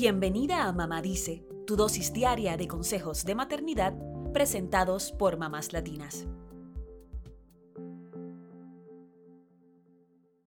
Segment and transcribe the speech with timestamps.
[0.00, 3.94] Bienvenida a Mamá Dice, tu dosis diaria de consejos de maternidad
[4.32, 6.24] presentados por mamás latinas.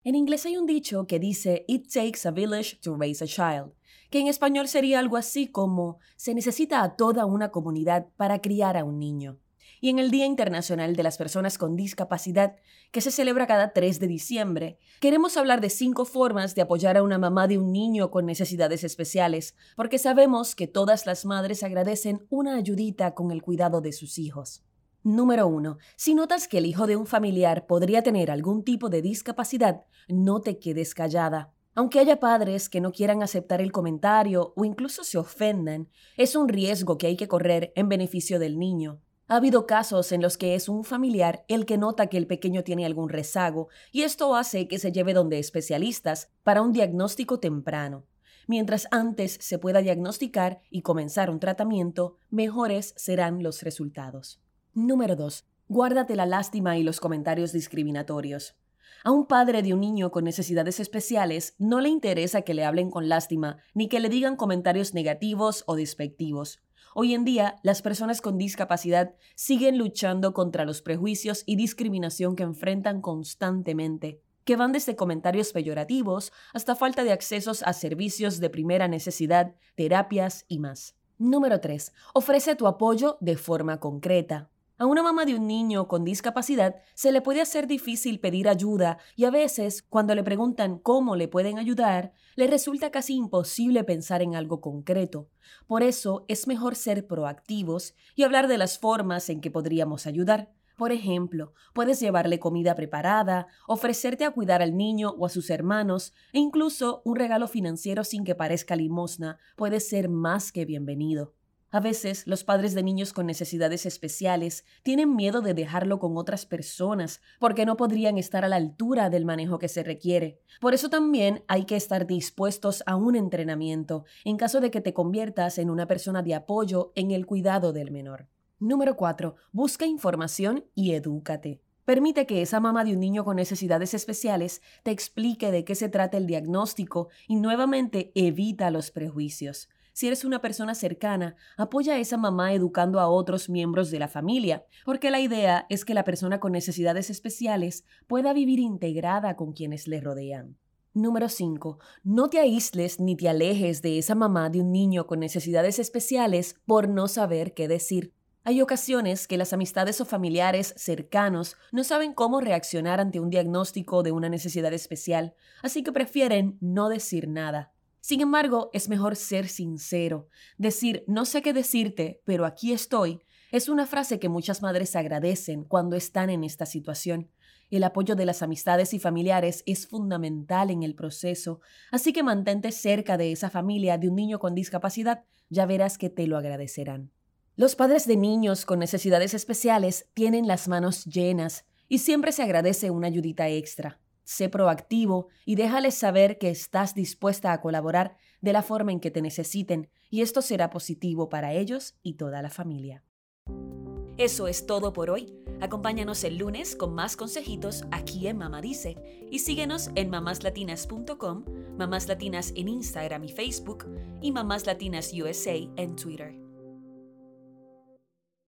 [0.03, 3.75] En inglés hay un dicho que dice It takes a village to raise a child,
[4.11, 8.77] que en español sería algo así como se necesita a toda una comunidad para criar
[8.77, 9.39] a un niño
[9.81, 12.57] y en el Día Internacional de las Personas con Discapacidad,
[12.91, 17.03] que se celebra cada 3 de diciembre, queremos hablar de cinco formas de apoyar a
[17.03, 22.27] una mamá de un niño con necesidades especiales, porque sabemos que todas las madres agradecen
[22.31, 24.65] una ayudita con el cuidado de sus hijos.
[25.05, 25.79] Número 1.
[25.97, 30.41] Si notas que el hijo de un familiar podría tener algún tipo de discapacidad, no
[30.41, 31.53] te quedes callada.
[31.75, 36.49] Aunque haya padres que no quieran aceptar el comentario o incluso se ofendan, es un
[36.49, 39.01] riesgo que hay que correr en beneficio del niño.
[39.31, 42.65] Ha habido casos en los que es un familiar el que nota que el pequeño
[42.65, 48.07] tiene algún rezago y esto hace que se lleve donde especialistas para un diagnóstico temprano.
[48.47, 54.41] Mientras antes se pueda diagnosticar y comenzar un tratamiento, mejores serán los resultados.
[54.73, 55.45] Número 2.
[55.69, 58.57] Guárdate la lástima y los comentarios discriminatorios.
[59.05, 62.91] A un padre de un niño con necesidades especiales no le interesa que le hablen
[62.91, 66.63] con lástima ni que le digan comentarios negativos o despectivos.
[66.95, 72.43] Hoy en día, las personas con discapacidad siguen luchando contra los prejuicios y discriminación que
[72.43, 78.89] enfrentan constantemente, que van desde comentarios peyorativos hasta falta de accesos a servicios de primera
[78.89, 80.97] necesidad, terapias y más.
[81.19, 81.93] Número 3.
[82.15, 84.49] Ofrece tu apoyo de forma concreta.
[84.81, 88.99] A una mamá de un niño con discapacidad se le puede hacer difícil pedir ayuda
[89.17, 94.23] y a veces, cuando le preguntan cómo le pueden ayudar, le resulta casi imposible pensar
[94.23, 95.31] en algo concreto.
[95.67, 100.53] Por eso es mejor ser proactivos y hablar de las formas en que podríamos ayudar.
[100.77, 106.13] Por ejemplo, puedes llevarle comida preparada, ofrecerte a cuidar al niño o a sus hermanos,
[106.33, 111.35] e incluso un regalo financiero sin que parezca limosna puede ser más que bienvenido.
[111.71, 116.47] A veces los padres de niños con necesidades especiales tienen miedo de dejarlo con otras
[116.47, 120.41] personas porque no podrían estar a la altura del manejo que se requiere.
[120.63, 124.95] Por eso también hay que estar dispuestos a un entrenamiento en caso de que te
[124.95, 128.29] conviertas en una persona de apoyo en el cuidado del menor.
[128.59, 129.37] Número 4.
[129.53, 131.61] Busca información y edúcate.
[131.85, 135.91] Permite que esa mamá de un niño con necesidades especiales te explique de qué se
[135.91, 139.69] trata el diagnóstico y nuevamente evita los prejuicios.
[139.99, 144.07] Si eres una persona cercana, apoya a esa mamá educando a otros miembros de la
[144.07, 149.53] familia, porque la idea es que la persona con necesidades especiales pueda vivir integrada con
[149.53, 150.57] quienes le rodean.
[150.95, 151.81] Número 5.
[152.05, 156.55] No te aísles ni te alejes de esa mamá de un niño con necesidades especiales
[156.65, 158.15] por no saber qué decir.
[158.45, 164.05] Hay ocasiones que las amistades o familiares cercanos no saben cómo reaccionar ante un diagnóstico
[164.05, 167.73] de una necesidad especial, así que prefieren no decir nada.
[168.09, 170.29] Sin embargo, es mejor ser sincero.
[170.57, 173.21] Decir, no sé qué decirte, pero aquí estoy,
[173.53, 177.31] es una frase que muchas madres agradecen cuando están en esta situación.
[177.71, 181.61] El apoyo de las amistades y familiares es fundamental en el proceso,
[181.91, 186.09] así que mantente cerca de esa familia de un niño con discapacidad, ya verás que
[186.09, 187.11] te lo agradecerán.
[187.57, 192.91] Los padres de niños con necesidades especiales tienen las manos llenas y siempre se agradece
[192.91, 198.63] una ayudita extra sé proactivo y déjales saber que estás dispuesta a colaborar de la
[198.63, 203.05] forma en que te necesiten y esto será positivo para ellos y toda la familia.
[204.19, 205.33] Eso es todo por hoy.
[205.63, 208.97] Acompáñanos el lunes con más consejitos aquí en Mamá Dice
[209.31, 211.45] y síguenos en mamáslatinas.com,
[211.79, 213.87] Mamás Latinas en Instagram y Facebook
[214.21, 216.48] y Mamás Latinas USA en Twitter.